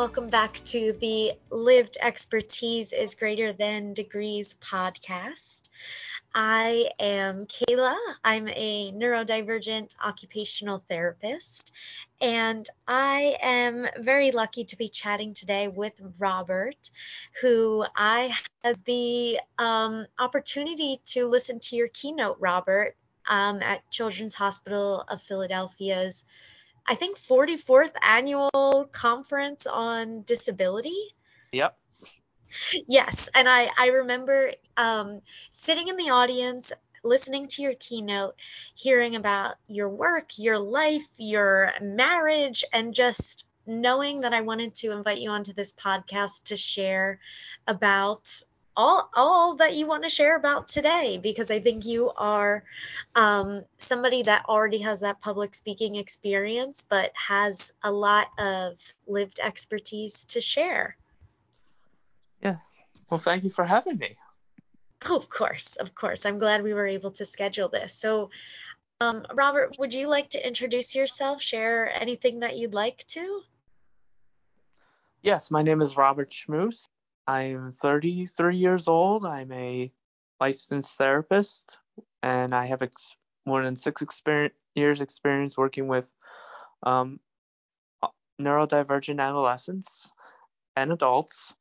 welcome 0.00 0.30
back 0.30 0.58
to 0.64 0.96
the 0.98 1.30
Lived 1.50 1.98
Expertise 2.00 2.94
is 2.94 3.14
Greater 3.14 3.52
Than 3.52 3.92
Degrees 3.92 4.54
podcast. 4.58 5.68
I 6.34 6.88
am 6.98 7.44
Kayla. 7.44 7.94
I'm 8.24 8.48
a 8.48 8.92
neurodivergent 8.92 9.94
occupational 10.02 10.82
therapist, 10.88 11.72
and 12.18 12.66
I 12.88 13.36
am 13.42 13.88
very 13.98 14.30
lucky 14.30 14.64
to 14.64 14.76
be 14.78 14.88
chatting 14.88 15.34
today 15.34 15.68
with 15.68 16.00
Robert, 16.18 16.90
who 17.42 17.84
I 17.94 18.32
had 18.64 18.82
the 18.86 19.38
um, 19.58 20.06
opportunity 20.18 20.98
to 21.08 21.26
listen 21.26 21.60
to 21.60 21.76
your 21.76 21.88
keynote, 21.88 22.38
Robert, 22.40 22.96
um, 23.28 23.60
at 23.60 23.82
Children's 23.90 24.34
Hospital 24.34 25.04
of 25.08 25.20
Philadelphia's 25.20 26.24
I 26.86 26.94
think 26.94 27.18
44th 27.18 27.92
annual 28.02 28.88
conference 28.92 29.66
on 29.66 30.22
disability. 30.22 31.14
Yep. 31.52 31.76
Yes, 32.88 33.28
and 33.34 33.48
I 33.48 33.70
I 33.78 33.88
remember 33.88 34.52
um, 34.76 35.20
sitting 35.50 35.88
in 35.88 35.96
the 35.96 36.10
audience 36.10 36.72
listening 37.02 37.48
to 37.48 37.62
your 37.62 37.74
keynote, 37.74 38.34
hearing 38.74 39.16
about 39.16 39.54
your 39.66 39.88
work, 39.88 40.38
your 40.38 40.58
life, 40.58 41.06
your 41.16 41.72
marriage, 41.80 42.64
and 42.72 42.94
just 42.94 43.46
knowing 43.66 44.20
that 44.20 44.34
I 44.34 44.40
wanted 44.40 44.74
to 44.76 44.92
invite 44.92 45.18
you 45.18 45.30
onto 45.30 45.52
this 45.52 45.72
podcast 45.72 46.44
to 46.44 46.56
share 46.56 47.20
about 47.66 48.42
all 48.76 49.10
all 49.14 49.56
that 49.56 49.74
you 49.74 49.86
want 49.86 50.04
to 50.04 50.08
share 50.08 50.36
about 50.36 50.68
today 50.68 51.18
because 51.22 51.50
I 51.50 51.60
think 51.60 51.84
you 51.84 52.10
are 52.16 52.64
um, 53.14 53.64
somebody 53.78 54.22
that 54.22 54.44
already 54.48 54.78
has 54.78 55.00
that 55.00 55.20
public 55.20 55.54
speaking 55.54 55.96
experience 55.96 56.84
but 56.88 57.12
has 57.14 57.72
a 57.82 57.90
lot 57.90 58.28
of 58.38 58.78
lived 59.06 59.40
expertise 59.42 60.24
to 60.26 60.40
share. 60.40 60.96
Yeah. 62.42 62.56
Well, 63.10 63.20
thank 63.20 63.44
you 63.44 63.50
for 63.50 63.64
having 63.64 63.98
me. 63.98 64.16
Oh, 65.06 65.16
of 65.16 65.28
course, 65.28 65.76
of 65.76 65.94
course. 65.94 66.26
I'm 66.26 66.38
glad 66.38 66.62
we 66.62 66.74
were 66.74 66.86
able 66.86 67.10
to 67.12 67.24
schedule 67.24 67.68
this. 67.68 67.94
So, 67.94 68.30
um, 69.00 69.26
Robert, 69.32 69.76
would 69.78 69.94
you 69.94 70.08
like 70.08 70.30
to 70.30 70.46
introduce 70.46 70.94
yourself? 70.94 71.40
Share 71.40 71.90
anything 72.00 72.40
that 72.40 72.56
you'd 72.58 72.74
like 72.74 73.04
to? 73.08 73.40
Yes, 75.22 75.50
my 75.50 75.62
name 75.62 75.80
is 75.82 75.96
Robert 75.96 76.30
Schmus. 76.30 76.86
I'm 77.26 77.74
33 77.80 78.56
years 78.56 78.88
old. 78.88 79.24
I'm 79.24 79.52
a 79.52 79.92
licensed 80.40 80.96
therapist, 80.96 81.78
and 82.22 82.54
I 82.54 82.66
have 82.66 82.82
ex- 82.82 83.14
more 83.46 83.62
than 83.62 83.76
six 83.76 84.02
years 84.74 85.00
experience 85.00 85.56
working 85.56 85.88
with 85.88 86.06
um, 86.82 87.20
neurodivergent 88.40 89.20
adolescents 89.20 90.10
and 90.76 90.92
adults. 90.92 91.52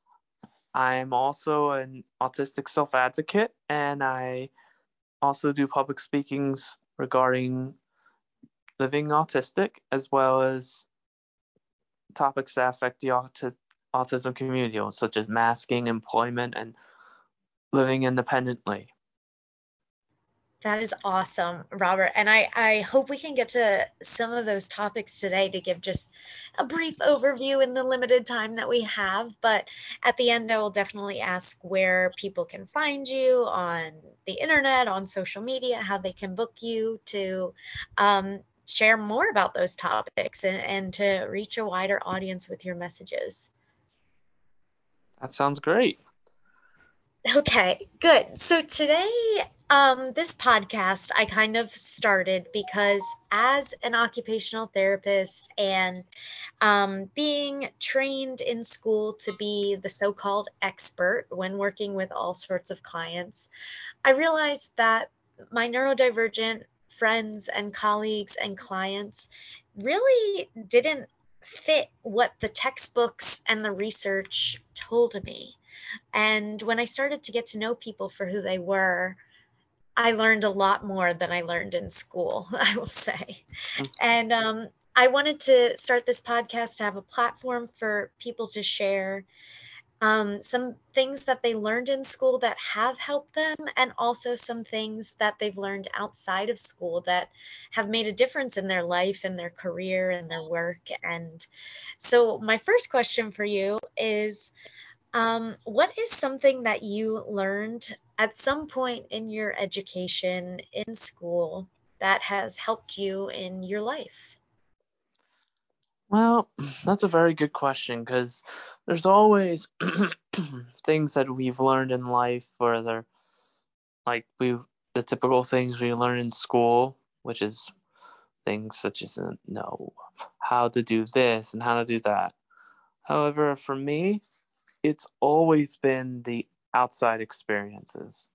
I'm 0.73 1.13
also 1.13 1.71
an 1.71 2.03
autistic 2.21 2.69
self 2.69 2.95
advocate, 2.95 3.53
and 3.67 4.03
I 4.03 4.49
also 5.21 5.51
do 5.51 5.67
public 5.67 5.99
speakings 5.99 6.77
regarding 6.97 7.73
living 8.79 9.07
autistic 9.07 9.71
as 9.91 10.09
well 10.11 10.41
as 10.41 10.85
topics 12.15 12.55
that 12.55 12.69
affect 12.69 13.01
the 13.01 13.09
autistic 13.09 13.55
autism 13.93 14.35
community, 14.35 14.79
such 14.91 15.17
as 15.17 15.27
masking, 15.27 15.87
employment, 15.87 16.53
and 16.55 16.75
living 17.71 18.03
independently. 18.03 18.89
That 20.61 20.83
is 20.83 20.93
awesome, 21.05 21.63
Robert. 21.71 22.11
And 22.15 22.29
I, 22.29 22.49
I 22.53 22.81
hope 22.81 23.09
we 23.09 23.17
can 23.17 23.33
get 23.33 23.47
to 23.49 23.87
some 24.03 24.33
of 24.33 24.45
those 24.45 24.67
topics 24.67 25.21
today 25.21 25.47
to 25.47 25.61
give 25.61 25.79
just 25.79 26.09
a 26.57 26.65
brief 26.65 26.97
overview 26.97 27.63
in 27.63 27.73
the 27.73 27.83
limited 27.83 28.25
time 28.25 28.57
that 28.57 28.67
we 28.67 28.81
have. 28.81 29.33
But 29.39 29.69
at 30.03 30.17
the 30.17 30.29
end, 30.29 30.51
I 30.51 30.57
will 30.57 30.69
definitely 30.69 31.21
ask 31.21 31.57
where 31.61 32.11
people 32.17 32.43
can 32.43 32.65
find 32.65 33.07
you 33.07 33.45
on 33.45 33.93
the 34.27 34.33
internet, 34.33 34.89
on 34.89 35.05
social 35.05 35.41
media, 35.41 35.77
how 35.77 35.97
they 35.97 36.11
can 36.11 36.35
book 36.35 36.55
you 36.59 36.99
to 37.05 37.53
um, 37.97 38.41
share 38.65 38.97
more 38.97 39.29
about 39.29 39.53
those 39.53 39.77
topics 39.77 40.43
and, 40.43 40.57
and 40.57 40.93
to 40.95 41.25
reach 41.29 41.57
a 41.57 41.65
wider 41.65 42.01
audience 42.05 42.49
with 42.49 42.65
your 42.65 42.75
messages. 42.75 43.49
That 45.21 45.33
sounds 45.33 45.59
great. 45.59 45.99
Okay, 47.35 47.87
good. 47.99 48.39
So 48.39 48.61
today, 48.61 49.09
um, 49.69 50.13
this 50.13 50.33
podcast 50.33 51.11
I 51.15 51.25
kind 51.25 51.57
of 51.57 51.69
started 51.69 52.47
because 52.53 53.03
as 53.31 53.73
an 53.83 53.93
occupational 53.93 54.67
therapist 54.67 55.49
and 55.57 56.03
um, 56.61 57.09
being 57.15 57.69
trained 57.79 58.41
in 58.41 58.63
school 58.63 59.13
to 59.25 59.33
be 59.37 59.75
the 59.75 59.89
so 59.89 60.13
called 60.13 60.47
expert 60.61 61.25
when 61.29 61.57
working 61.57 61.93
with 61.93 62.11
all 62.11 62.33
sorts 62.33 62.71
of 62.71 62.81
clients, 62.81 63.49
I 64.03 64.11
realized 64.11 64.71
that 64.77 65.11
my 65.51 65.67
neurodivergent 65.67 66.63
friends 66.87 67.49
and 67.49 67.73
colleagues 67.73 68.37
and 68.37 68.57
clients 68.57 69.27
really 69.75 70.49
didn't 70.67 71.09
fit 71.41 71.89
what 72.01 72.33
the 72.39 72.47
textbooks 72.47 73.41
and 73.47 73.63
the 73.63 73.71
research 73.71 74.61
told 74.73 75.23
me. 75.23 75.55
And 76.13 76.61
when 76.61 76.79
I 76.79 76.85
started 76.85 77.23
to 77.23 77.31
get 77.31 77.47
to 77.47 77.59
know 77.59 77.75
people 77.75 78.09
for 78.09 78.25
who 78.25 78.41
they 78.41 78.59
were, 78.59 79.15
I 79.95 80.11
learned 80.11 80.43
a 80.43 80.49
lot 80.49 80.85
more 80.85 81.13
than 81.13 81.31
I 81.31 81.41
learned 81.41 81.75
in 81.75 81.89
school, 81.89 82.47
I 82.53 82.75
will 82.77 82.85
say. 82.85 83.43
And 83.99 84.31
um, 84.31 84.67
I 84.95 85.07
wanted 85.07 85.39
to 85.41 85.77
start 85.77 86.05
this 86.05 86.21
podcast 86.21 86.77
to 86.77 86.83
have 86.83 86.95
a 86.95 87.01
platform 87.01 87.69
for 87.77 88.11
people 88.19 88.47
to 88.47 88.63
share 88.63 89.25
um, 90.01 90.41
some 90.41 90.75
things 90.93 91.25
that 91.25 91.41
they 91.41 91.53
learned 91.53 91.89
in 91.89 92.03
school 92.03 92.39
that 92.39 92.57
have 92.57 92.97
helped 92.97 93.33
them, 93.35 93.55
and 93.75 93.91
also 93.97 94.35
some 94.35 94.63
things 94.63 95.13
that 95.19 95.35
they've 95.39 95.57
learned 95.57 95.87
outside 95.93 96.49
of 96.49 96.57
school 96.57 97.01
that 97.01 97.29
have 97.71 97.89
made 97.89 98.07
a 98.07 98.13
difference 98.13 98.57
in 98.57 98.67
their 98.67 98.83
life 98.83 99.25
and 99.25 99.37
their 99.37 99.49
career 99.49 100.11
and 100.11 100.29
their 100.31 100.43
work. 100.43 100.87
And 101.03 101.45
so, 101.97 102.37
my 102.39 102.57
first 102.57 102.89
question 102.89 103.29
for 103.31 103.43
you 103.43 103.79
is 103.97 104.51
um, 105.13 105.55
what 105.65 105.97
is 105.97 106.11
something 106.11 106.63
that 106.63 106.83
you 106.83 107.23
learned 107.27 107.97
at 108.17 108.35
some 108.35 108.67
point 108.67 109.05
in 109.09 109.29
your 109.29 109.57
education 109.59 110.59
in 110.71 110.95
school 110.95 111.67
that 111.99 112.21
has 112.21 112.57
helped 112.57 112.97
you 112.97 113.29
in 113.29 113.63
your 113.63 113.81
life? 113.81 114.38
Well, 116.09 116.49
that's 116.85 117.03
a 117.03 117.07
very 117.07 117.33
good 117.33 117.53
question 117.53 118.03
because 118.03 118.43
there's 118.87 119.05
always 119.05 119.67
things 120.85 121.13
that 121.13 121.29
we've 121.29 121.59
learned 121.59 121.91
in 121.91 122.05
life 122.05 122.47
where 122.57 122.81
they're 122.81 123.05
like 124.05 124.25
we 124.39 124.57
the 124.95 125.03
typical 125.03 125.43
things 125.43 125.79
we 125.79 125.93
learn 125.93 126.19
in 126.19 126.31
school, 126.31 126.97
which 127.23 127.41
is 127.41 127.69
things 128.45 128.77
such 128.79 129.03
as 129.03 129.17
uh, 129.17 129.31
know 129.47 129.93
how 130.39 130.69
to 130.69 130.81
do 130.83 131.05
this 131.13 131.53
and 131.53 131.63
how 131.63 131.75
to 131.79 131.85
do 131.85 131.99
that. 132.01 132.33
However, 133.03 133.55
for 133.55 133.75
me, 133.75 134.21
it's 134.83 135.07
always 135.21 135.77
been 135.77 136.23
the 136.23 136.47
outside 136.73 137.21
experiences. 137.21 138.27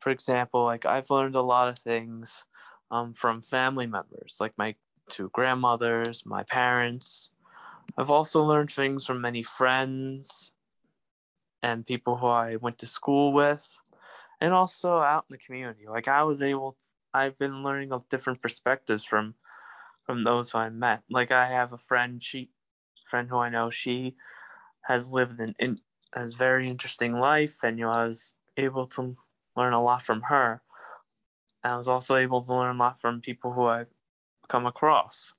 For 0.00 0.10
example, 0.10 0.64
like 0.64 0.86
I've 0.86 1.10
learned 1.10 1.36
a 1.36 1.42
lot 1.42 1.68
of 1.68 1.78
things 1.78 2.44
um, 2.90 3.14
from 3.14 3.42
family 3.42 3.86
members, 3.86 4.38
like 4.40 4.54
my 4.58 4.76
two 5.08 5.30
grandmothers, 5.32 6.24
my 6.26 6.42
parents. 6.44 7.30
I've 7.96 8.10
also 8.10 8.42
learned 8.42 8.72
things 8.72 9.06
from 9.06 9.20
many 9.20 9.42
friends 9.42 10.52
and 11.62 11.86
people 11.86 12.16
who 12.16 12.26
I 12.26 12.56
went 12.56 12.78
to 12.78 12.86
school 12.86 13.32
with, 13.32 13.66
and 14.40 14.52
also 14.52 14.98
out 14.98 15.26
in 15.28 15.34
the 15.34 15.38
community. 15.38 15.86
Like 15.88 16.08
I 16.08 16.24
was 16.24 16.42
able, 16.42 16.72
to, 16.72 16.78
I've 17.14 17.38
been 17.38 17.62
learning 17.62 17.92
of 17.92 18.08
different 18.08 18.42
perspectives 18.42 19.04
from 19.04 19.34
from 20.04 20.22
those 20.22 20.50
who 20.50 20.58
I 20.58 20.68
met. 20.68 21.02
Like 21.08 21.32
I 21.32 21.48
have 21.48 21.72
a 21.72 21.78
friend, 21.78 22.22
she 22.22 22.50
friend 23.08 23.28
who 23.28 23.38
I 23.38 23.48
know, 23.48 23.70
she 23.70 24.16
has 24.82 25.10
lived 25.10 25.40
an 25.40 25.54
in, 25.58 25.78
has 26.12 26.34
very 26.34 26.68
interesting 26.68 27.14
life, 27.14 27.62
and 27.62 27.78
you 27.78 27.86
know, 27.86 27.90
I 27.92 28.06
was 28.06 28.34
able 28.56 28.86
to 28.88 29.16
learn 29.56 29.72
a 29.72 29.82
lot 29.82 30.04
from 30.04 30.22
her. 30.22 30.60
I 31.62 31.76
was 31.76 31.88
also 31.88 32.16
able 32.16 32.42
to 32.42 32.54
learn 32.54 32.76
a 32.76 32.78
lot 32.78 33.00
from 33.00 33.22
people 33.22 33.52
who 33.52 33.64
I've 33.64 33.93
come 34.54 34.66
across, 34.66 35.32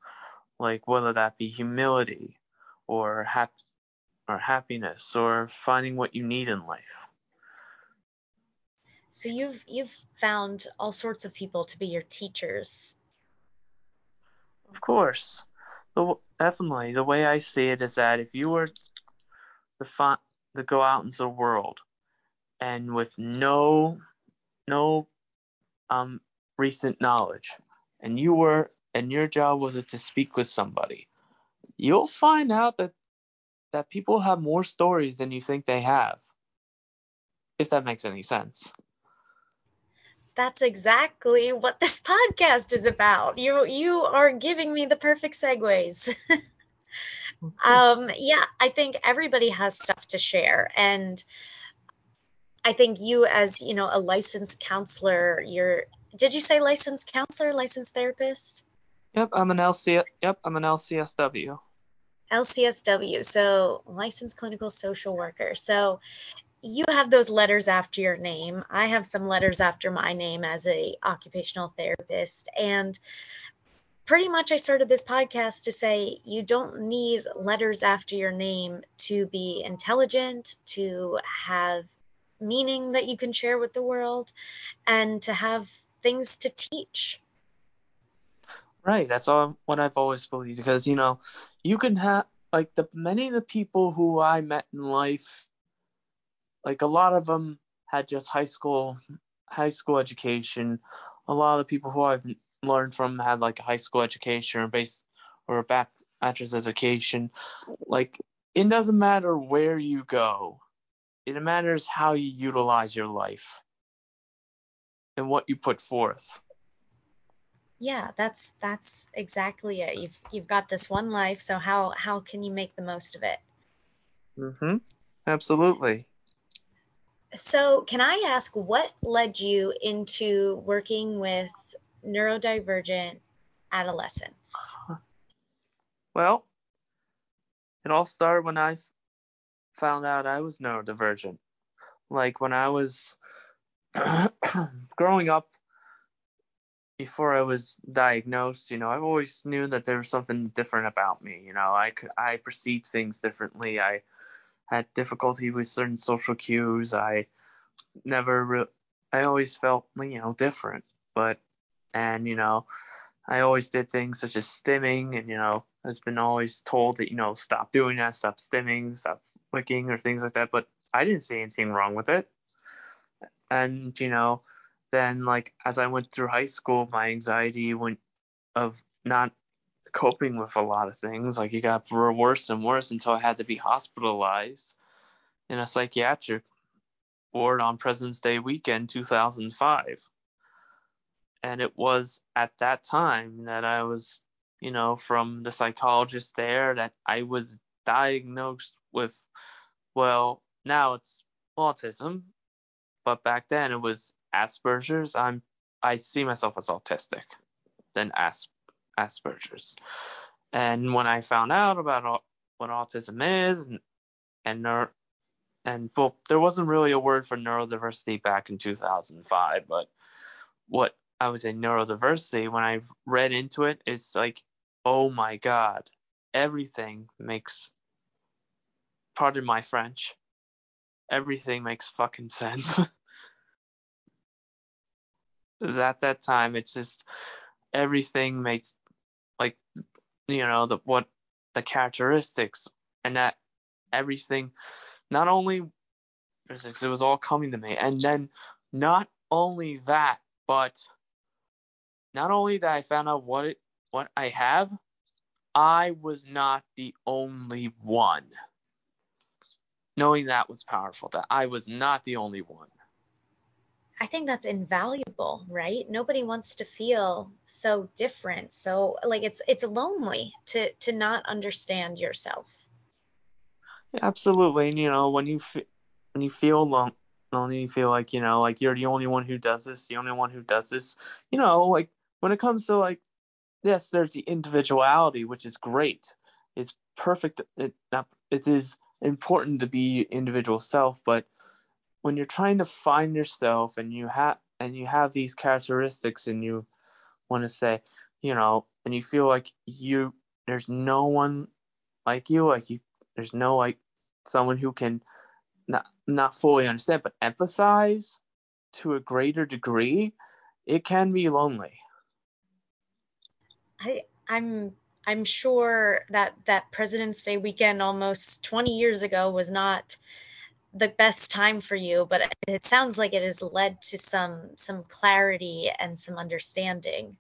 like 0.60 0.86
whether 0.90 1.14
that 1.14 1.38
be 1.38 1.48
humility 1.48 2.38
or 2.86 3.24
hap- 3.24 3.64
or 4.28 4.38
happiness 4.38 5.16
or 5.16 5.50
finding 5.64 5.96
what 5.96 6.14
you 6.14 6.28
need 6.28 6.50
in 6.50 6.66
life. 6.66 6.98
So 9.12 9.30
you've 9.30 9.64
you've 9.70 9.96
found 10.20 10.68
all 10.78 10.92
sorts 10.92 11.24
of 11.24 11.34
people 11.34 11.64
to 11.64 11.80
be 11.80 11.88
your 11.88 12.02
teachers. 12.02 12.94
Of 14.70 14.82
course, 14.82 15.46
the, 15.96 16.16
definitely. 16.38 16.94
The 16.94 17.06
way 17.06 17.26
I 17.26 17.38
see 17.38 17.70
it 17.70 17.82
is 17.82 17.96
that 17.96 18.20
if 18.20 18.28
you 18.34 18.50
were 18.50 18.68
to, 18.68 19.86
find, 19.86 20.20
to 20.58 20.64
go 20.64 20.82
out 20.82 21.06
into 21.06 21.20
the 21.20 21.30
world 21.30 21.78
and 22.60 22.94
with 22.94 23.12
no 23.18 23.98
no 24.68 25.08
um 25.90 26.20
recent 26.58 27.00
knowledge, 27.00 27.52
and 28.02 28.20
you 28.20 28.34
were 28.34 28.72
and 28.96 29.12
your 29.12 29.28
job 29.28 29.60
was 29.60 29.84
to 29.84 29.98
speak 29.98 30.38
with 30.38 30.48
somebody, 30.48 31.08
you'll 31.78 32.08
find 32.08 32.52
out 32.52 32.78
that 32.78 32.92
that 33.74 33.90
people 33.90 34.22
have 34.22 34.42
more 34.42 34.64
stories 34.64 35.18
than 35.18 35.32
you 35.32 35.42
think 35.42 35.66
they 35.66 35.82
have. 35.82 36.18
If 37.60 37.72
that 37.72 37.84
makes 37.84 38.06
any 38.06 38.24
sense. 38.24 38.72
That's 40.36 40.62
exactly 40.62 41.52
what 41.52 41.80
this 41.82 42.00
podcast 42.00 42.74
is 42.74 42.86
about. 42.86 43.38
You 43.38 43.66
you 43.66 44.02
are 44.02 44.32
giving 44.32 44.74
me 44.74 44.86
the 44.86 44.96
perfect 44.96 45.36
segues. 45.36 46.16
um 47.66 48.10
yeah, 48.18 48.46
I 48.60 48.70
think 48.70 48.96
everybody 49.04 49.50
has 49.50 49.78
stuff 49.78 50.06
to 50.08 50.18
share 50.18 50.72
and 50.78 51.22
I 52.64 52.74
think 52.74 53.00
you 53.00 53.26
as, 53.26 53.62
you 53.62 53.74
know, 53.74 53.90
a 53.92 54.00
licensed 54.00 54.60
counselor, 54.60 55.42
you're 55.42 55.84
did 56.18 56.34
you 56.34 56.40
say 56.40 56.62
licensed 56.62 57.12
counselor, 57.12 57.52
licensed 57.52 57.94
therapist? 57.94 58.64
Yep, 59.16 59.30
I'm 59.34 59.52
an 59.52 59.58
LC 59.58 60.04
yep, 60.22 60.40
I'm 60.44 60.56
an 60.56 60.64
LCSW. 60.64 61.58
LCSW, 62.32 63.24
so 63.24 63.84
licensed 63.86 64.36
clinical 64.36 64.70
social 64.70 65.16
worker. 65.16 65.56
So 65.56 66.00
you 66.62 66.84
have 66.90 67.10
those 67.10 67.30
letters 67.30 67.68
after 67.68 68.02
your 68.02 68.18
name. 68.18 68.64
I 68.70 68.88
have 68.88 69.06
some 69.06 69.28
letters 69.28 69.60
after 69.60 69.92
my 69.92 70.14
name 70.14 70.44
as 70.44 70.68
a 70.68 70.96
occupational 71.04 71.74
therapist 71.78 72.50
and 72.58 72.98
pretty 74.06 74.30
much 74.30 74.52
I 74.52 74.58
started 74.58 74.88
this 74.88 75.04
podcast 75.04 75.64
to 75.64 75.72
say 75.72 76.18
you 76.24 76.44
don't 76.44 76.82
need 76.82 77.24
letters 77.36 77.84
after 77.84 78.16
your 78.16 78.32
name 78.32 78.82
to 79.00 79.26
be 79.28 79.64
intelligent, 79.66 80.56
to 80.68 81.20
have 81.24 81.86
meaning 82.40 82.92
that 82.92 83.08
you 83.08 83.18
can 83.18 83.32
share 83.32 83.58
with 83.58 83.74
the 83.74 83.82
world, 83.82 84.32
and 84.86 85.22
to 85.24 85.34
have 85.34 85.70
things 86.02 86.38
to 86.38 86.50
teach. 86.50 87.22
Right, 88.86 89.08
that's 89.10 89.28
all 89.28 89.58
what 89.66 89.80
I've 89.80 89.98
always 89.98 90.28
believed 90.28 90.58
because 90.58 90.86
you 90.88 90.96
know, 90.96 91.20
you 91.64 91.78
can 91.78 91.96
have 91.98 92.26
like 92.54 92.74
the 92.76 92.88
many 92.94 93.28
of 93.28 93.34
the 93.34 93.42
people 93.42 93.92
who 93.92 94.20
I 94.20 94.42
met 94.42 94.66
in 94.74 94.84
life, 94.84 95.46
like 96.64 96.82
a 96.84 96.88
lot 96.88 97.14
of 97.14 97.26
them 97.26 97.60
had 97.88 98.08
just 98.08 98.30
high 98.30 98.46
school 98.46 98.98
high 99.50 99.70
school 99.70 99.98
education. 100.00 100.80
A 101.28 101.34
lot 101.34 101.60
of 101.60 101.66
the 101.66 101.70
people 101.70 101.92
who 101.92 102.04
I've 102.04 102.26
learned 102.64 102.94
from 102.96 103.18
had 103.20 103.40
like 103.40 103.60
a 103.60 103.64
high 103.64 103.78
school 103.78 104.02
education 104.04 104.62
or 104.62 104.68
base 104.68 105.02
or 105.48 105.60
a 105.60 105.86
bachelor's 106.22 106.54
education. 106.56 107.32
Like 107.88 108.20
it 108.54 108.70
doesn't 108.70 108.98
matter 108.98 109.38
where 109.38 109.80
you 109.80 110.04
go. 110.06 110.60
It 111.26 111.42
matters 111.42 111.88
how 111.88 112.14
you 112.14 112.30
utilize 112.30 112.96
your 112.96 113.08
life 113.08 113.60
and 115.18 115.30
what 115.30 115.46
you 115.48 115.56
put 115.56 115.82
forth. 115.82 116.42
Yeah, 117.80 118.12
that's 118.18 118.52
that's 118.62 119.08
exactly 119.14 119.82
it. 119.82 119.98
You've 119.98 120.18
you've 120.32 120.48
got 120.48 120.70
this 120.70 120.90
one 120.90 121.12
life, 121.12 121.42
so 121.42 121.58
how 121.58 121.94
how 121.96 122.22
can 122.22 122.44
you 122.44 122.52
make 122.52 122.76
the 122.76 122.82
most 122.82 123.16
of 123.16 123.24
it? 123.24 123.40
Mm-hmm. 124.40 124.78
Absolutely. 125.28 126.06
So, 127.34 127.82
can 127.82 128.00
I 128.00 128.24
ask 128.28 128.56
what 128.56 128.92
led 129.02 129.40
you 129.40 129.74
into 129.82 130.56
working 130.66 131.20
with 131.20 131.52
neurodivergent 132.06 133.18
adolescents? 133.72 134.54
Well, 136.14 136.46
it 137.84 137.92
all 137.92 138.06
started 138.06 138.46
when 138.46 138.58
I 138.58 138.78
found 139.74 140.06
out 140.06 140.26
I 140.26 140.40
was 140.40 140.60
neurodivergent. 140.60 141.38
Like 142.10 142.40
when 142.40 142.54
I 142.54 142.70
was 142.70 143.18
growing 144.96 145.30
up, 145.30 145.50
before 146.98 147.36
I 147.36 147.42
was 147.42 147.78
diagnosed, 147.92 148.72
you 148.72 148.78
know, 148.78 148.90
I 148.90 149.00
always 149.00 149.44
knew 149.46 149.68
that 149.68 149.86
there 149.86 149.98
was 149.98 150.10
something 150.10 150.48
different 150.50 150.88
about 150.88 151.22
me. 151.22 151.44
You 151.46 151.54
know, 151.54 151.74
I 151.74 151.92
could, 151.92 152.10
I 152.18 152.38
perceived 152.38 152.88
things 152.88 153.22
differently. 153.22 153.80
I 153.80 154.02
had 154.66 154.86
difficulty 154.94 155.52
with 155.52 155.68
certain 155.68 155.98
social 155.98 156.36
cues. 156.36 156.94
I 156.94 157.28
never, 158.04 158.46
re- 158.46 158.66
I 159.12 159.24
always 159.24 159.56
felt, 159.56 159.86
you 160.00 160.20
know, 160.20 160.34
different. 160.34 160.86
But, 161.14 161.40
and 161.94 162.28
you 162.28 162.36
know, 162.36 162.66
I 163.28 163.42
always 163.42 163.70
did 163.70 163.90
things 163.90 164.20
such 164.20 164.36
as 164.36 164.46
stimming, 164.46 165.18
and 165.18 165.30
you 165.30 165.38
know, 165.38 165.64
has 165.84 166.00
been 166.00 166.18
always 166.18 166.62
told 166.62 166.98
that 166.98 167.10
you 167.10 167.18
know, 167.18 167.34
stop 167.34 167.72
doing 167.72 167.98
that, 167.98 168.16
stop 168.16 168.38
stimming, 168.38 168.98
stop 168.98 169.22
flicking, 169.52 169.90
or 169.90 169.98
things 169.98 170.24
like 170.24 170.34
that. 170.34 170.52
But 170.52 170.68
I 170.94 171.06
didn't 171.06 171.24
see 171.24 171.40
anything 171.40 171.72
wrong 171.72 171.96
with 171.96 172.10
it. 172.10 172.30
And 173.50 174.00
you 174.00 174.10
know, 174.10 174.42
then 174.96 175.26
like 175.26 175.54
as 175.64 175.78
I 175.78 175.88
went 175.88 176.12
through 176.12 176.30
high 176.30 176.46
school, 176.46 176.88
my 176.92 177.10
anxiety 177.10 177.74
went 177.74 178.00
of 178.56 178.82
not 179.04 179.32
coping 179.92 180.38
with 180.38 180.56
a 180.56 180.62
lot 180.62 180.88
of 180.88 180.98
things. 180.98 181.38
Like 181.38 181.54
it 181.54 181.62
got 181.62 181.92
worse 181.92 182.50
and 182.50 182.64
worse 182.64 182.92
until 182.92 183.14
I 183.14 183.20
had 183.20 183.38
to 183.38 183.44
be 183.44 183.56
hospitalized 183.56 184.76
in 185.50 185.60
a 185.60 185.68
psychiatric 185.68 186.44
ward 187.34 187.62
on 187.62 187.78
President's 187.78 188.22
Day 188.22 188.40
weekend 188.40 188.90
2005. 188.90 190.00
And 191.44 191.62
it 191.62 191.78
was 191.78 192.22
at 192.36 192.52
that 192.60 192.84
time 192.84 193.46
that 193.46 193.64
I 193.64 193.84
was, 193.84 194.22
you 194.62 194.72
know, 194.72 194.96
from 194.96 195.44
the 195.44 195.52
psychologist 195.52 196.36
there 196.36 196.74
that 196.76 196.94
I 197.06 197.22
was 197.22 197.60
diagnosed 197.86 198.76
with, 198.92 199.22
well, 199.94 200.42
now 200.64 200.96
it's 200.96 201.24
autism, 201.58 202.24
but 203.04 203.24
back 203.24 203.48
then 203.50 203.72
it 203.72 203.82
was 203.82 204.14
Asperger's. 204.36 205.16
I'm 205.16 205.42
I 205.82 205.98
see 205.98 206.24
myself 206.24 206.56
as 206.58 206.68
autistic 206.68 207.24
than 207.94 208.12
As, 208.16 208.48
Asperger's. 209.00 209.76
And 210.54 210.94
when 210.94 211.08
I 211.08 211.22
found 211.22 211.52
out 211.52 211.78
about 211.78 212.24
what 212.58 212.70
autism 212.70 213.52
is 213.52 213.68
and 213.68 213.80
and 214.46 214.62
neuro, 214.62 214.90
and 215.66 215.90
well, 215.98 216.16
there 216.30 216.40
wasn't 216.40 216.68
really 216.68 216.92
a 216.92 217.00
word 217.00 217.28
for 217.28 217.38
neurodiversity 217.38 218.22
back 218.22 218.50
in 218.50 218.58
2005, 218.58 219.66
but 219.68 219.88
what 220.68 220.96
I 221.20 221.30
would 221.30 221.42
say 221.42 221.54
neurodiversity 221.54 222.52
when 222.52 222.64
I 222.64 222.82
read 223.06 223.32
into 223.32 223.64
it 223.64 223.82
is 223.86 224.12
like, 224.16 224.42
oh 224.86 225.10
my 225.10 225.38
god, 225.38 225.90
everything 226.34 227.08
makes 227.20 227.72
pardon 229.16 229.46
my 229.46 229.62
French, 229.62 230.16
everything 231.10 231.64
makes 231.64 231.90
fucking 231.90 232.30
sense. 232.30 232.80
at 235.62 236.02
that 236.02 236.22
time 236.22 236.56
it's 236.56 236.74
just 236.74 237.04
everything 237.74 238.42
makes 238.42 238.76
like 239.40 239.58
you 240.28 240.46
know 240.46 240.66
the 240.66 240.78
what 240.84 241.08
the 241.54 241.62
characteristics 241.62 242.68
and 243.04 243.16
that 243.16 243.36
everything 243.94 244.52
not 245.10 245.28
only 245.28 245.64
physics 246.48 246.84
it 246.84 246.88
was 246.88 247.02
all 247.02 247.18
coming 247.18 247.52
to 247.52 247.58
me. 247.58 247.76
And 247.78 248.00
then 248.02 248.30
not 248.72 249.08
only 249.32 249.78
that 249.88 250.20
but 250.48 250.80
not 252.14 252.32
only 252.32 252.60
that 252.60 252.72
I 252.72 252.82
found 252.82 253.10
out 253.10 253.24
what 253.24 253.46
it 253.46 253.60
what 253.92 254.10
I 254.16 254.30
have 254.30 254.70
I 255.54 255.92
was 256.02 256.26
not 256.26 256.64
the 256.76 256.94
only 257.08 257.72
one. 257.82 258.26
Knowing 259.98 260.26
that 260.26 260.50
was 260.50 260.64
powerful 260.66 261.10
that 261.14 261.26
I 261.30 261.46
was 261.46 261.68
not 261.68 262.04
the 262.04 262.18
only 262.18 262.42
one 262.42 262.68
I 264.00 264.08
think 264.08 264.28
that's 264.28 264.46
invaluable, 264.46 265.46
right? 265.50 265.86
Nobody 265.90 266.24
wants 266.24 266.56
to 266.56 266.66
feel 266.66 267.32
so 267.46 267.90
different. 267.96 268.54
So 268.54 268.98
like 269.04 269.24
it's 269.24 269.42
it's 269.48 269.64
lonely 269.64 270.34
to 270.48 270.72
to 270.74 270.92
not 270.92 271.26
understand 271.26 272.00
yourself. 272.00 272.70
Absolutely, 274.02 274.70
and 274.70 274.78
you 274.78 274.90
know 274.90 275.10
when 275.10 275.26
you 275.26 275.38
f- 275.38 275.64
when 276.14 276.22
you 276.22 276.30
feel 276.30 276.68
lonely, 277.32 277.62
you 277.62 277.70
feel 277.70 277.90
like 277.90 278.14
you 278.14 278.22
know 278.22 278.42
like 278.42 278.62
you're 278.62 278.76
the 278.76 278.86
only 278.88 279.08
one 279.08 279.26
who 279.26 279.38
does 279.38 279.64
this, 279.66 279.88
the 279.88 279.98
only 279.98 280.12
one 280.12 280.30
who 280.30 280.42
does 280.42 280.70
this. 280.70 280.96
You 281.32 281.40
know, 281.40 281.66
like 281.66 281.90
when 282.20 282.32
it 282.32 282.40
comes 282.40 282.66
to 282.68 282.78
like 282.78 283.00
yes, 283.64 283.90
there's 283.90 284.14
the 284.14 284.22
individuality, 284.22 285.26
which 285.26 285.46
is 285.46 285.58
great. 285.58 286.16
It's 286.56 286.74
perfect. 286.98 287.42
It 287.58 287.74
it 288.32 288.48
is 288.48 288.78
important 289.02 289.62
to 289.62 289.68
be 289.68 290.02
individual 290.02 290.60
self, 290.60 291.00
but 291.06 291.26
when 292.06 292.16
you're 292.16 292.26
trying 292.28 292.60
to 292.60 292.66
find 292.66 293.16
yourself 293.16 293.80
and 293.80 293.92
you 293.92 294.08
have 294.08 294.38
and 294.60 294.76
you 294.76 294.86
have 294.86 295.12
these 295.12 295.34
characteristics 295.34 296.28
and 296.28 296.44
you 296.44 296.64
want 297.30 297.44
to 297.44 297.50
say, 297.50 297.82
you 298.22 298.36
know, 298.36 298.68
and 298.86 298.94
you 298.94 299.02
feel 299.02 299.26
like 299.26 299.52
you 299.66 300.14
there's 300.46 300.70
no 300.70 301.06
one 301.06 301.48
like 302.06 302.30
you, 302.30 302.46
like 302.46 302.70
you 302.70 302.80
there's 303.16 303.34
no 303.34 303.58
like 303.58 303.80
someone 304.28 304.60
who 304.60 304.72
can 304.72 305.02
not 305.68 305.88
not 306.06 306.36
fully 306.36 306.68
understand 306.68 307.02
but 307.02 307.16
emphasize 307.24 308.20
to 308.74 308.94
a 308.94 309.00
greater 309.00 309.48
degree, 309.48 310.14
it 310.68 310.86
can 310.86 311.12
be 311.12 311.28
lonely. 311.30 311.74
I 313.80 314.04
I'm 314.30 314.74
I'm 315.08 315.24
sure 315.24 316.02
that 316.12 316.34
that 316.46 316.72
President's 316.72 317.24
Day 317.24 317.38
weekend 317.38 317.82
almost 317.82 318.44
20 318.44 318.78
years 318.78 319.02
ago 319.02 319.32
was 319.32 319.50
not 319.50 319.98
the 320.76 320.90
best 320.90 321.32
time 321.32 321.62
for 321.62 321.76
you, 321.76 322.06
but 322.10 322.36
it 322.48 322.66
sounds 322.66 322.98
like 322.98 323.14
it 323.14 323.24
has 323.24 323.42
led 323.42 323.82
to 323.82 323.98
some 323.98 324.50
some 324.58 324.84
clarity 324.84 325.72
and 325.80 325.98
some 325.98 326.18
understanding. 326.18 327.16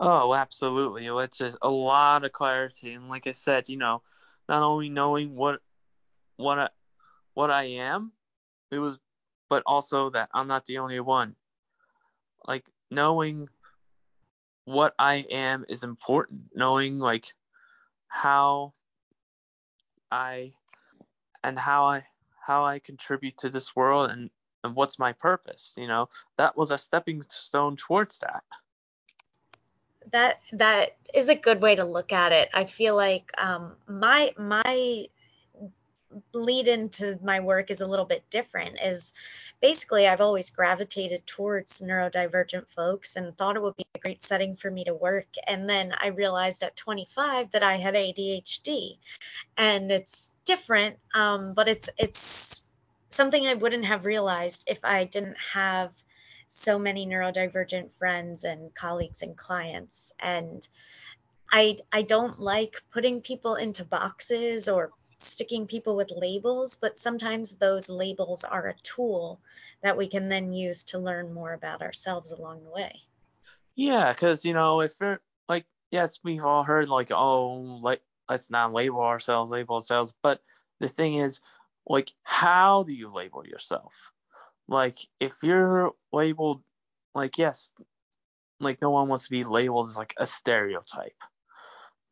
Oh, 0.00 0.34
absolutely. 0.34 1.06
It's 1.06 1.40
a, 1.40 1.54
a 1.60 1.68
lot 1.68 2.24
of 2.24 2.32
clarity, 2.32 2.94
and 2.94 3.08
like 3.08 3.26
I 3.26 3.32
said, 3.32 3.68
you 3.68 3.76
know, 3.76 4.02
not 4.48 4.62
only 4.62 4.88
knowing 4.88 5.34
what 5.34 5.60
what 6.36 6.58
I, 6.58 6.68
what 7.34 7.50
I 7.50 7.64
am, 7.64 8.12
it 8.70 8.78
was 8.78 8.98
but 9.50 9.62
also 9.66 10.10
that 10.10 10.30
I'm 10.32 10.48
not 10.48 10.64
the 10.66 10.78
only 10.78 11.00
one. 11.00 11.36
Like 12.46 12.68
knowing 12.90 13.48
what 14.64 14.94
I 14.98 15.26
am 15.30 15.66
is 15.68 15.82
important. 15.82 16.42
Knowing 16.54 16.98
like 16.98 17.26
how 18.08 18.72
I 20.10 20.52
and 21.44 21.58
how 21.58 21.84
I 21.86 22.04
how 22.48 22.64
I 22.64 22.78
contribute 22.78 23.36
to 23.38 23.50
this 23.50 23.76
world 23.76 24.10
and, 24.10 24.30
and 24.64 24.74
what's 24.74 24.98
my 24.98 25.12
purpose, 25.12 25.74
you 25.76 25.86
know. 25.86 26.08
That 26.38 26.56
was 26.56 26.70
a 26.70 26.78
stepping 26.78 27.22
stone 27.28 27.76
towards 27.76 28.18
that. 28.20 28.42
That 30.10 30.40
that 30.52 30.96
is 31.14 31.28
a 31.28 31.34
good 31.34 31.60
way 31.60 31.76
to 31.76 31.84
look 31.84 32.12
at 32.14 32.32
it. 32.32 32.48
I 32.54 32.64
feel 32.64 32.96
like 32.96 33.30
um, 33.36 33.76
my 33.86 34.32
my 34.38 35.08
lead 36.32 36.68
into 36.68 37.18
my 37.22 37.40
work 37.40 37.70
is 37.70 37.82
a 37.82 37.86
little 37.86 38.06
bit 38.06 38.24
different 38.30 38.78
is 38.82 39.12
basically 39.60 40.06
I've 40.06 40.20
always 40.20 40.50
gravitated 40.50 41.26
towards 41.26 41.80
neurodivergent 41.80 42.68
folks 42.68 43.16
and 43.16 43.36
thought 43.36 43.56
it 43.56 43.62
would 43.62 43.76
be 43.76 43.86
a 43.94 43.98
great 43.98 44.22
setting 44.22 44.54
for 44.54 44.70
me 44.70 44.84
to 44.84 44.94
work. 44.94 45.26
And 45.46 45.68
then 45.68 45.94
I 46.00 46.08
realized 46.08 46.62
at 46.62 46.76
25 46.76 47.50
that 47.52 47.62
I 47.62 47.76
had 47.76 47.94
ADHD 47.94 48.98
and 49.56 49.90
it's 49.90 50.32
different 50.44 50.96
um, 51.14 51.54
but 51.54 51.68
it's 51.68 51.90
it's 51.98 52.62
something 53.10 53.46
I 53.46 53.54
wouldn't 53.54 53.84
have 53.84 54.06
realized 54.06 54.64
if 54.66 54.84
I 54.84 55.04
didn't 55.04 55.36
have 55.52 55.92
so 56.46 56.78
many 56.78 57.06
neurodivergent 57.06 57.92
friends 57.92 58.44
and 58.44 58.74
colleagues 58.74 59.22
and 59.22 59.36
clients. 59.36 60.12
And 60.18 60.66
I 61.50 61.78
I 61.92 62.02
don't 62.02 62.40
like 62.40 62.82
putting 62.90 63.20
people 63.20 63.54
into 63.56 63.84
boxes 63.84 64.68
or 64.68 64.90
sticking 65.18 65.66
people 65.66 65.96
with 65.96 66.10
labels, 66.10 66.76
but 66.80 66.98
sometimes 66.98 67.52
those 67.52 67.88
labels 67.88 68.44
are 68.44 68.68
a 68.68 68.80
tool 68.82 69.40
that 69.82 69.96
we 69.96 70.08
can 70.08 70.28
then 70.28 70.52
use 70.52 70.84
to 70.84 70.98
learn 70.98 71.32
more 71.32 71.52
about 71.52 71.82
ourselves 71.82 72.32
along 72.32 72.64
the 72.64 72.70
way. 72.70 73.02
Yeah, 73.74 74.12
because 74.12 74.44
you 74.44 74.54
know, 74.54 74.80
if 74.80 74.94
you're 75.00 75.20
like, 75.48 75.64
yes, 75.90 76.18
we've 76.24 76.44
all 76.44 76.62
heard 76.62 76.88
like, 76.88 77.10
oh, 77.12 77.78
like 77.82 78.00
let's 78.28 78.50
not 78.50 78.72
label 78.72 79.00
ourselves, 79.00 79.50
label 79.50 79.76
ourselves. 79.76 80.12
But 80.22 80.40
the 80.80 80.88
thing 80.88 81.14
is, 81.14 81.40
like, 81.86 82.12
how 82.22 82.82
do 82.82 82.92
you 82.92 83.10
label 83.10 83.46
yourself? 83.46 84.12
Like, 84.68 84.98
if 85.18 85.42
you're 85.42 85.92
labeled, 86.12 86.62
like, 87.14 87.38
yes, 87.38 87.72
like 88.60 88.82
no 88.82 88.90
one 88.90 89.08
wants 89.08 89.24
to 89.24 89.30
be 89.30 89.44
labeled 89.44 89.88
as 89.88 89.96
like 89.96 90.14
a 90.16 90.26
stereotype, 90.26 91.16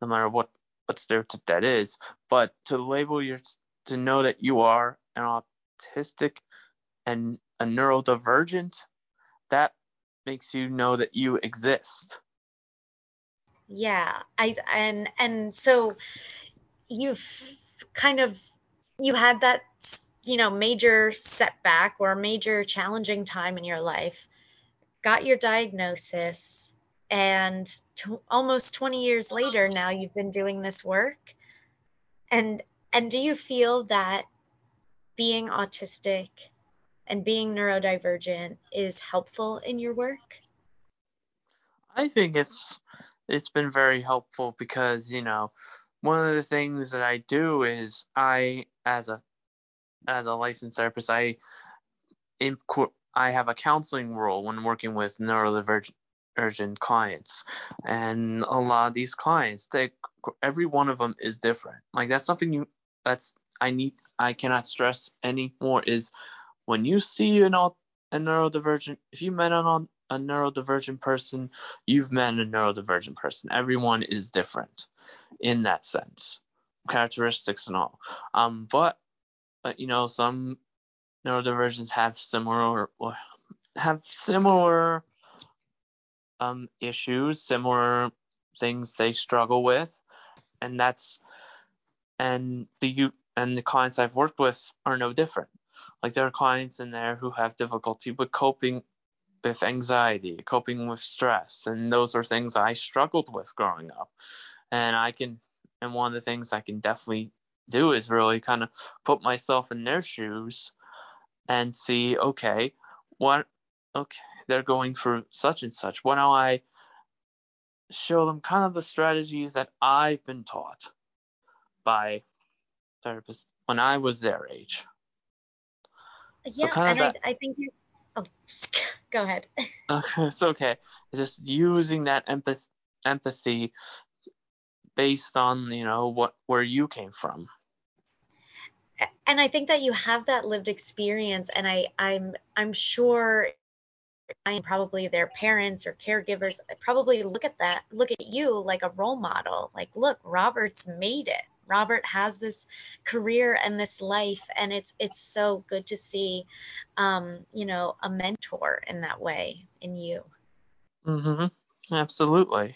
no 0.01 0.07
matter 0.07 0.29
what 0.29 0.49
what 0.87 0.99
stereotype 0.99 1.45
that 1.47 1.63
is, 1.63 1.97
but 2.29 2.53
to 2.65 2.77
label 2.77 3.21
your 3.21 3.37
to 3.85 3.97
know 3.97 4.23
that 4.23 4.43
you 4.43 4.61
are 4.61 4.97
an 5.15 5.23
autistic 5.23 6.37
and 7.05 7.39
a 7.59 7.65
neurodivergent, 7.65 8.75
that 9.49 9.73
makes 10.25 10.53
you 10.53 10.69
know 10.69 10.95
that 10.95 11.15
you 11.15 11.37
exist. 11.37 12.19
Yeah, 13.67 14.13
I 14.37 14.55
and 14.73 15.09
and 15.19 15.55
so 15.55 15.97
you've 16.87 17.51
kind 17.93 18.19
of 18.19 18.39
you 18.99 19.13
had 19.13 19.41
that 19.41 19.61
you 20.23 20.37
know 20.37 20.49
major 20.49 21.11
setback 21.11 21.95
or 21.99 22.15
major 22.15 22.63
challenging 22.63 23.25
time 23.25 23.57
in 23.57 23.63
your 23.63 23.81
life, 23.81 24.27
got 25.01 25.25
your 25.25 25.37
diagnosis, 25.37 26.73
and 27.09 27.69
almost 28.29 28.73
20 28.73 29.05
years 29.05 29.31
later 29.31 29.69
now 29.69 29.89
you've 29.89 30.13
been 30.13 30.31
doing 30.31 30.61
this 30.61 30.83
work. 30.83 31.17
And 32.29 32.61
and 32.93 33.11
do 33.11 33.19
you 33.19 33.35
feel 33.35 33.83
that 33.85 34.23
being 35.15 35.47
autistic 35.47 36.29
and 37.07 37.23
being 37.23 37.53
neurodivergent 37.53 38.57
is 38.71 38.99
helpful 38.99 39.59
in 39.59 39.79
your 39.79 39.93
work? 39.93 40.41
I 41.95 42.07
think 42.07 42.35
it's 42.35 42.79
it's 43.27 43.49
been 43.49 43.71
very 43.71 44.01
helpful 44.01 44.55
because 44.57 45.11
you 45.11 45.21
know 45.21 45.51
one 46.01 46.29
of 46.29 46.35
the 46.35 46.43
things 46.43 46.91
that 46.91 47.01
i 47.01 47.17
do 47.27 47.63
is 47.63 48.05
i 48.15 48.65
as 48.85 49.09
a 49.09 49.21
as 50.07 50.25
a 50.25 50.33
licensed 50.33 50.77
therapist 50.77 51.09
i 51.09 51.35
in, 52.39 52.57
i 53.13 53.31
have 53.31 53.49
a 53.49 53.53
counseling 53.53 54.13
role 54.13 54.43
when 54.43 54.63
working 54.63 54.93
with 54.93 55.17
neurodivergent 55.17 55.91
urgent 56.37 56.79
clients. 56.79 57.43
And 57.85 58.43
a 58.43 58.59
lot 58.59 58.87
of 58.87 58.93
these 58.93 59.15
clients 59.15 59.67
they 59.67 59.91
every 60.41 60.65
one 60.65 60.89
of 60.89 60.97
them 60.97 61.15
is 61.19 61.37
different. 61.37 61.79
Like 61.93 62.09
that's 62.09 62.25
something 62.25 62.53
you 62.53 62.67
that's 63.03 63.33
i 63.61 63.71
need 63.71 63.93
i 64.19 64.33
cannot 64.33 64.67
stress 64.67 65.09
anymore 65.23 65.81
is 65.83 66.11
when 66.65 66.83
you 66.85 66.99
see 66.99 67.41
an 67.41 67.53
a 67.53 67.71
neurodivergent 68.13 68.97
if 69.11 69.21
you 69.21 69.31
met 69.31 69.51
on 69.51 69.87
a 70.09 70.17
neurodivergent 70.17 70.99
person 70.99 71.49
you've 71.85 72.11
met 72.11 72.33
a 72.33 72.45
neurodivergent 72.45 73.15
person. 73.15 73.51
Everyone 73.51 74.03
is 74.03 74.31
different 74.31 74.87
in 75.39 75.63
that 75.63 75.83
sense 75.83 76.39
characteristics 76.89 77.67
and 77.67 77.75
all. 77.75 77.99
Um 78.33 78.67
but, 78.69 78.97
but 79.63 79.79
you 79.79 79.87
know 79.87 80.07
some 80.07 80.57
neurodivergents 81.25 81.89
have 81.91 82.17
similar 82.17 82.89
or 82.99 83.15
have 83.75 84.01
similar 84.03 85.03
um, 86.39 86.69
issues, 86.79 87.41
similar 87.41 88.11
things 88.59 88.95
they 88.95 89.11
struggle 89.11 89.63
with, 89.63 89.99
and 90.61 90.79
that's 90.79 91.19
and 92.19 92.67
the 92.81 92.87
you 92.87 93.13
and 93.35 93.57
the 93.57 93.61
clients 93.61 93.99
I've 93.99 94.15
worked 94.15 94.39
with 94.39 94.61
are 94.85 94.97
no 94.97 95.13
different. 95.13 95.49
Like 96.01 96.13
there 96.13 96.25
are 96.25 96.31
clients 96.31 96.79
in 96.79 96.91
there 96.91 97.15
who 97.15 97.31
have 97.31 97.55
difficulty 97.55 98.11
with 98.11 98.31
coping 98.31 98.83
with 99.43 99.63
anxiety, 99.63 100.37
coping 100.43 100.87
with 100.87 100.99
stress, 100.99 101.67
and 101.67 101.91
those 101.91 102.15
are 102.15 102.23
things 102.23 102.55
I 102.55 102.73
struggled 102.73 103.33
with 103.33 103.55
growing 103.55 103.91
up. 103.91 104.09
And 104.71 104.95
I 104.95 105.11
can, 105.11 105.39
and 105.81 105.93
one 105.93 106.07
of 106.07 106.13
the 106.13 106.21
things 106.21 106.51
I 106.51 106.61
can 106.61 106.79
definitely 106.79 107.31
do 107.69 107.93
is 107.93 108.09
really 108.09 108.39
kind 108.39 108.63
of 108.63 108.69
put 109.05 109.21
myself 109.21 109.71
in 109.71 109.83
their 109.83 110.01
shoes 110.01 110.71
and 111.47 111.73
see, 111.73 112.17
okay, 112.17 112.73
what, 113.17 113.45
okay, 113.95 114.17
they're 114.47 114.63
going 114.63 114.95
through 114.95 115.25
such 115.29 115.63
and 115.63 115.73
such. 115.73 116.03
Why 116.03 116.15
don't 116.15 116.33
I 116.33 116.61
show 117.91 118.25
them 118.25 118.41
kind 118.41 118.65
of 118.65 118.73
the 118.73 118.81
strategies 118.81 119.53
that 119.53 119.69
I've 119.81 120.23
been 120.25 120.43
taught 120.43 120.91
by 121.83 122.23
therapists 123.05 123.45
when 123.65 123.79
I 123.79 123.97
was 123.97 124.19
their 124.19 124.47
age? 124.49 124.85
Yeah, 126.45 126.73
so 126.73 126.81
and 126.81 127.01
I, 127.01 127.13
I, 127.23 127.33
think 127.33 127.57
you. 127.57 127.69
Oh, 128.15 128.23
go 129.11 129.23
ahead. 129.23 129.47
okay, 129.89 130.23
it's 130.27 130.43
okay. 130.43 130.77
Just 131.13 131.45
using 131.45 132.05
that 132.05 132.23
empathy, 132.27 132.69
empathy 133.05 133.73
based 134.97 135.37
on 135.37 135.71
you 135.71 135.85
know 135.85 136.09
what 136.09 136.33
where 136.47 136.63
you 136.63 136.87
came 136.87 137.11
from 137.11 137.47
and 139.27 139.39
i 139.39 139.47
think 139.47 139.67
that 139.67 139.81
you 139.81 139.93
have 139.93 140.25
that 140.25 140.45
lived 140.45 140.67
experience 140.67 141.49
and 141.55 141.67
i 141.67 141.85
i'm 141.99 142.33
i'm 142.57 142.73
sure 142.73 143.47
and 144.45 144.63
probably 144.63 145.07
their 145.07 145.27
parents 145.27 145.87
or 145.87 145.93
caregivers 145.93 146.59
probably 146.79 147.23
look 147.23 147.45
at 147.45 147.57
that 147.59 147.83
look 147.91 148.11
at 148.11 148.27
you 148.27 148.59
like 148.59 148.83
a 148.83 148.91
role 148.95 149.15
model 149.15 149.71
like 149.75 149.89
look 149.95 150.19
robert's 150.23 150.87
made 150.87 151.27
it. 151.27 151.43
Robert 151.67 152.05
has 152.05 152.37
this 152.37 152.65
career 153.03 153.57
and 153.63 153.79
this 153.79 154.01
life 154.01 154.47
and 154.55 154.71
it's 154.71 154.93
it's 154.99 155.19
so 155.19 155.63
good 155.67 155.85
to 155.87 155.97
see 155.97 156.45
um 156.95 157.39
you 157.53 157.65
know 157.65 157.95
a 158.03 158.09
mentor 158.09 158.81
in 158.87 159.01
that 159.01 159.19
way 159.19 159.67
in 159.81 159.95
you. 159.95 160.23
Mm-hmm. 161.05 161.95
absolutely. 161.95 162.75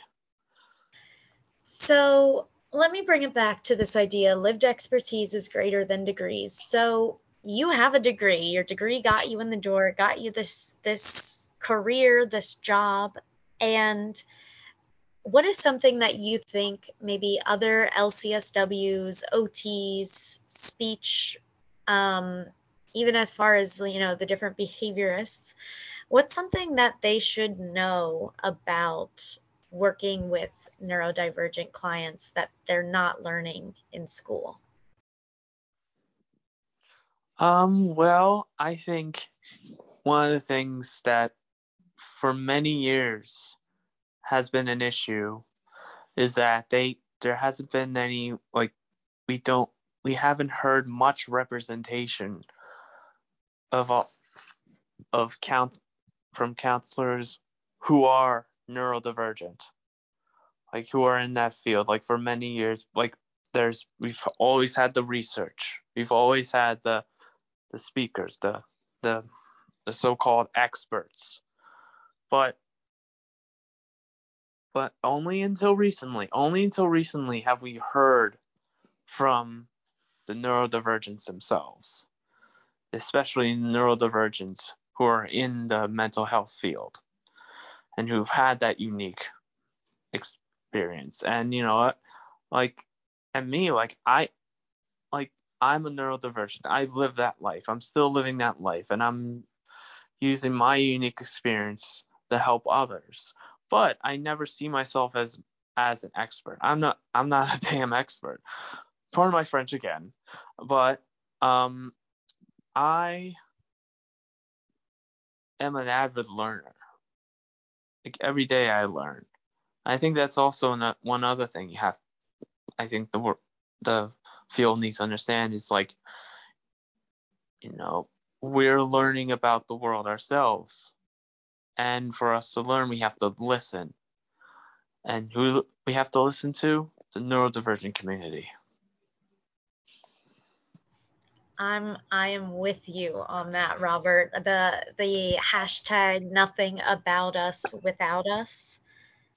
So 1.64 2.48
let 2.74 2.92
me 2.92 3.02
bring 3.02 3.24
it 3.24 3.34
back 3.34 3.64
to 3.64 3.76
this 3.76 3.96
idea 3.96 4.36
lived 4.36 4.64
expertise 4.64 5.34
is 5.34 5.50
greater 5.50 5.86
than 5.86 6.06
degrees. 6.06 6.54
So 6.54 7.20
you 7.44 7.70
have 7.70 7.96
a 7.96 8.00
degree. 8.00 8.44
Your 8.44 8.64
degree 8.64 9.02
got 9.02 9.30
you 9.30 9.40
in 9.40 9.50
the 9.50 9.58
door 9.58 9.94
got 9.98 10.20
you 10.20 10.32
this 10.32 10.76
this 10.84 11.41
career, 11.62 12.26
this 12.26 12.56
job, 12.56 13.18
and 13.60 14.22
what 15.24 15.46
is 15.46 15.58
something 15.58 16.00
that 16.00 16.16
you 16.16 16.40
think 16.40 16.90
maybe 17.02 17.40
other 17.46 17.90
LCSWs, 17.96 19.24
OTs, 19.34 20.40
speech, 20.48 21.38
um, 21.88 22.46
even 22.94 23.16
as 23.16 23.32
far 23.32 23.56
as 23.56 23.80
you 23.80 24.00
know 24.00 24.16
the 24.16 24.26
different 24.26 24.58
behaviorists, 24.58 25.54
what's 26.10 26.36
something 26.36 26.76
that 26.76 26.96
they 27.02 27.20
should 27.20 27.60
know 27.60 28.34
about 28.44 29.38
working 29.70 30.30
with 30.30 30.70
neurodivergent 30.84 31.72
clients 31.72 32.32
that 32.36 32.50
they're 32.66 32.84
not 32.84 33.24
learning 33.24 33.74
in 33.94 34.08
school? 34.08 34.60
Um, 37.38 37.96
well, 37.96 38.48
I 38.60 38.76
think 38.76 39.28
one 40.04 40.26
of 40.26 40.32
the 40.32 40.40
things 40.40 41.02
that 41.06 41.32
for 42.22 42.34
many 42.34 42.70
years 42.70 43.58
has 44.22 44.52
been 44.52 44.68
an 44.68 44.82
issue 44.82 45.42
is 46.16 46.36
that 46.36 46.70
they 46.70 47.00
there 47.22 47.36
hasn't 47.36 47.72
been 47.72 47.98
any 47.98 48.34
like 48.54 48.72
we 49.28 49.40
don't 49.40 49.70
we 50.04 50.14
haven't 50.14 50.52
heard 50.52 50.88
much 50.88 51.28
representation 51.28 52.44
of 53.72 53.90
all, 53.90 54.08
of 55.12 55.42
count 55.42 55.76
from 56.36 56.54
counselors 56.54 57.40
who 57.80 58.06
are 58.06 58.46
neurodivergent 58.70 59.64
like 60.72 60.88
who 60.92 61.04
are 61.04 61.18
in 61.18 61.34
that 61.34 61.56
field 61.56 61.88
like 61.88 62.04
for 62.04 62.20
many 62.20 62.54
years 62.54 62.86
like 62.94 63.16
there's 63.54 63.88
we've 64.00 64.24
always 64.38 64.76
had 64.76 64.94
the 64.94 65.04
research. 65.04 65.82
We've 65.96 66.12
always 66.12 66.52
had 66.52 66.82
the 66.84 67.04
the 67.72 67.80
speakers 67.80 68.38
the 68.42 68.62
the 69.02 69.24
the 69.88 69.94
so-called 69.94 70.48
experts 70.56 71.42
but 72.32 72.58
but 74.74 74.94
only 75.04 75.42
until 75.44 75.76
recently 75.76 76.30
only 76.32 76.64
until 76.64 76.88
recently 76.88 77.42
have 77.42 77.62
we 77.62 77.80
heard 77.94 78.38
from 79.06 79.68
the 80.28 80.34
neurodivergents 80.34 81.26
themselves 81.26 82.08
especially 82.94 83.56
neurodivergents 83.56 84.72
who 84.98 85.06
are 85.06 85.26
in 85.26 85.68
the 85.68 85.88
mental 85.88 86.26
health 86.26 86.56
field 86.60 87.00
and 87.98 88.10
who've 88.10 88.30
had 88.30 88.60
that 88.60 88.80
unique 88.80 89.26
experience. 90.14 91.24
And 91.24 91.54
you 91.54 91.64
know 91.64 91.94
like 92.52 92.76
and 93.34 93.50
me 93.50 93.72
like 93.72 93.98
i 94.06 94.30
like 95.12 95.32
i'm 95.62 95.86
a 95.86 95.90
neurodivergent. 95.92 96.62
I've 96.66 96.94
lived 96.94 97.18
that 97.18 97.42
life. 97.42 97.64
I'm 97.68 97.82
still 97.82 98.12
living 98.12 98.40
that 98.40 98.62
life 98.62 98.88
and 98.90 99.02
i'm 99.04 99.44
using 100.20 100.54
my 100.54 100.76
unique 100.76 101.20
experience 101.20 102.04
to 102.32 102.38
help 102.38 102.64
others. 102.70 103.34
But 103.70 103.98
i 104.02 104.18
never 104.18 104.46
see 104.46 104.68
myself 104.68 105.16
as 105.16 105.40
as 105.78 106.04
an 106.04 106.12
expert. 106.16 106.58
I'm 106.62 106.80
not 106.80 107.00
i'm 107.14 107.30
not 107.30 107.56
a 107.56 107.60
damn 107.70 107.94
expert. 107.94 108.42
Pardon 109.12 109.34
my 109.34 109.44
french 109.44 109.74
again. 109.74 110.12
But 110.58 111.02
um 111.42 111.94
i 112.76 113.36
am 115.60 115.76
an 115.76 115.88
avid 115.88 116.28
learner. 116.30 116.76
Like 118.06 118.18
every 118.22 118.46
day 118.46 118.70
i 118.70 118.86
learn. 118.86 119.26
I 119.86 119.98
think 119.98 120.16
that's 120.16 120.38
also 120.38 120.76
not 120.76 120.98
one 121.02 121.24
other 121.24 121.48
thing 121.48 121.70
you 121.70 121.78
have 121.78 121.98
I 122.78 122.88
think 122.88 123.12
the 123.12 123.36
the 123.82 124.12
field 124.50 124.80
needs 124.80 124.98
to 124.98 125.04
understand 125.04 125.54
is 125.54 125.72
like, 125.72 125.94
you 127.62 127.72
know, 127.72 128.10
we're 128.42 128.82
learning 128.82 129.32
about 129.32 129.68
the 129.68 129.76
world 129.76 130.08
ourselves, 130.08 130.92
and 131.82 132.14
for 132.14 132.36
us 132.36 132.54
to 132.54 132.62
learn, 132.62 132.90
we 132.90 133.00
have 133.00 133.18
to 133.18 133.34
listen. 133.40 133.92
And 135.04 135.32
who 135.34 135.66
we 135.88 135.94
have 135.94 136.12
to 136.12 136.22
listen 136.22 136.54
to? 136.54 136.92
The 137.16 137.20
neurodivergent 137.20 137.96
community. 137.96 138.48
I'm 141.58 141.98
I 142.12 142.30
am 142.30 142.56
with 142.56 142.88
you 142.88 143.24
on 143.28 143.50
that, 143.52 143.80
Robert. 143.80 144.32
The 144.32 144.86
the 145.00 145.38
hashtag 145.40 146.32
nothing 146.32 146.80
about 146.86 147.36
us 147.36 147.74
without 147.84 148.28
us. 148.28 148.80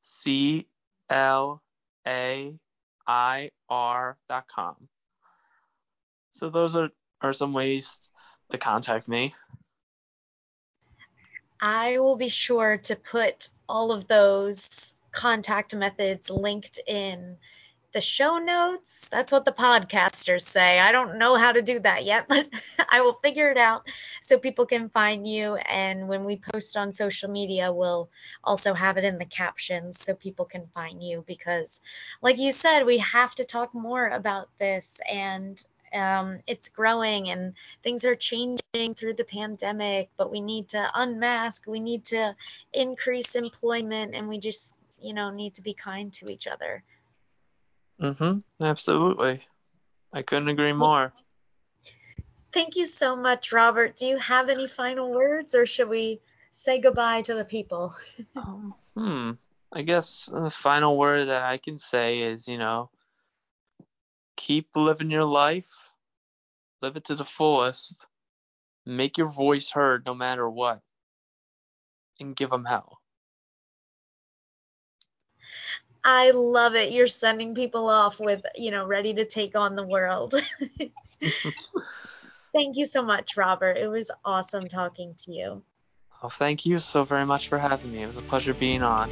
C 0.00 0.66
L 1.10 1.62
A 2.06 2.54
I 3.06 3.50
R 3.68 4.16
dot 4.28 4.48
com. 4.48 4.88
So 6.30 6.50
those 6.50 6.76
are, 6.76 6.90
are 7.20 7.32
some 7.32 7.52
ways 7.52 8.00
to 8.50 8.58
contact 8.58 9.08
me. 9.08 9.34
I 11.60 11.98
will 11.98 12.16
be 12.16 12.28
sure 12.28 12.78
to 12.84 12.96
put 12.96 13.48
all 13.68 13.92
of 13.92 14.06
those 14.06 14.94
contact 15.12 15.74
methods 15.74 16.28
linked 16.28 16.78
in 16.86 17.36
the 17.92 18.00
show 18.02 18.36
notes. 18.36 19.08
That's 19.10 19.32
what 19.32 19.46
the 19.46 19.52
podcasters 19.52 20.42
say. 20.42 20.78
I 20.78 20.92
don't 20.92 21.18
know 21.18 21.36
how 21.36 21.52
to 21.52 21.62
do 21.62 21.78
that 21.80 22.04
yet, 22.04 22.28
but 22.28 22.46
I 22.90 23.00
will 23.00 23.14
figure 23.14 23.50
it 23.50 23.56
out 23.56 23.88
so 24.20 24.38
people 24.38 24.66
can 24.66 24.90
find 24.90 25.26
you. 25.26 25.54
And 25.56 26.06
when 26.06 26.26
we 26.26 26.36
post 26.52 26.76
on 26.76 26.92
social 26.92 27.30
media, 27.30 27.72
we'll 27.72 28.10
also 28.44 28.74
have 28.74 28.98
it 28.98 29.04
in 29.04 29.16
the 29.16 29.24
captions 29.24 29.98
so 29.98 30.14
people 30.14 30.44
can 30.44 30.66
find 30.74 31.02
you 31.02 31.24
because, 31.26 31.80
like 32.20 32.38
you 32.38 32.52
said, 32.52 32.84
we 32.84 32.98
have 32.98 33.34
to 33.36 33.44
talk 33.44 33.72
more 33.74 34.08
about 34.08 34.50
this 34.58 35.00
and 35.10 35.64
um, 35.96 36.40
it's 36.46 36.68
growing 36.68 37.30
and 37.30 37.54
things 37.82 38.04
are 38.04 38.14
changing 38.14 38.94
through 38.94 39.14
the 39.14 39.24
pandemic, 39.24 40.10
but 40.16 40.30
we 40.30 40.40
need 40.40 40.68
to 40.70 40.90
unmask, 40.94 41.66
we 41.66 41.80
need 41.80 42.04
to 42.06 42.34
increase 42.72 43.34
employment, 43.34 44.14
and 44.14 44.28
we 44.28 44.38
just, 44.38 44.74
you 45.00 45.14
know, 45.14 45.30
need 45.30 45.54
to 45.54 45.62
be 45.62 45.74
kind 45.74 46.12
to 46.14 46.30
each 46.30 46.46
other. 46.46 46.82
Mm-hmm. 48.00 48.64
Absolutely. 48.64 49.40
I 50.12 50.22
couldn't 50.22 50.48
agree 50.48 50.72
more. 50.72 51.12
Thank 52.52 52.76
you 52.76 52.86
so 52.86 53.16
much, 53.16 53.52
Robert. 53.52 53.96
Do 53.96 54.06
you 54.06 54.18
have 54.18 54.48
any 54.48 54.66
final 54.66 55.10
words, 55.10 55.54
or 55.54 55.66
should 55.66 55.88
we 55.88 56.20
say 56.52 56.80
goodbye 56.80 57.22
to 57.22 57.34
the 57.34 57.44
people? 57.44 57.94
um, 58.36 58.74
hmm. 58.96 59.32
I 59.72 59.82
guess 59.82 60.30
the 60.32 60.48
final 60.48 60.96
word 60.96 61.26
that 61.26 61.42
I 61.42 61.58
can 61.58 61.76
say 61.76 62.20
is, 62.20 62.48
you 62.48 62.56
know, 62.56 62.88
keep 64.36 64.68
living 64.76 65.10
your 65.10 65.24
life, 65.24 65.70
live 66.82 66.96
it 66.96 67.04
to 67.04 67.14
the 67.14 67.24
fullest, 67.24 68.04
make 68.84 69.18
your 69.18 69.28
voice 69.28 69.70
heard 69.70 70.04
no 70.06 70.14
matter 70.14 70.48
what, 70.48 70.80
and 72.20 72.36
give 72.36 72.50
them 72.50 72.64
hell. 72.64 72.98
I 76.04 76.30
love 76.30 76.76
it. 76.76 76.92
You're 76.92 77.08
sending 77.08 77.54
people 77.54 77.88
off 77.88 78.20
with, 78.20 78.42
you 78.54 78.70
know, 78.70 78.86
ready 78.86 79.14
to 79.14 79.24
take 79.24 79.56
on 79.56 79.74
the 79.74 79.82
world. 79.82 80.34
thank 82.54 82.76
you 82.76 82.86
so 82.86 83.02
much, 83.02 83.36
Robert. 83.36 83.76
It 83.76 83.88
was 83.88 84.12
awesome 84.24 84.68
talking 84.68 85.14
to 85.24 85.32
you. 85.32 85.62
Well, 86.22 86.30
thank 86.30 86.64
you 86.64 86.78
so 86.78 87.04
very 87.04 87.26
much 87.26 87.48
for 87.48 87.58
having 87.58 87.92
me. 87.92 88.02
It 88.02 88.06
was 88.06 88.18
a 88.18 88.22
pleasure 88.22 88.54
being 88.54 88.82
on. 88.82 89.10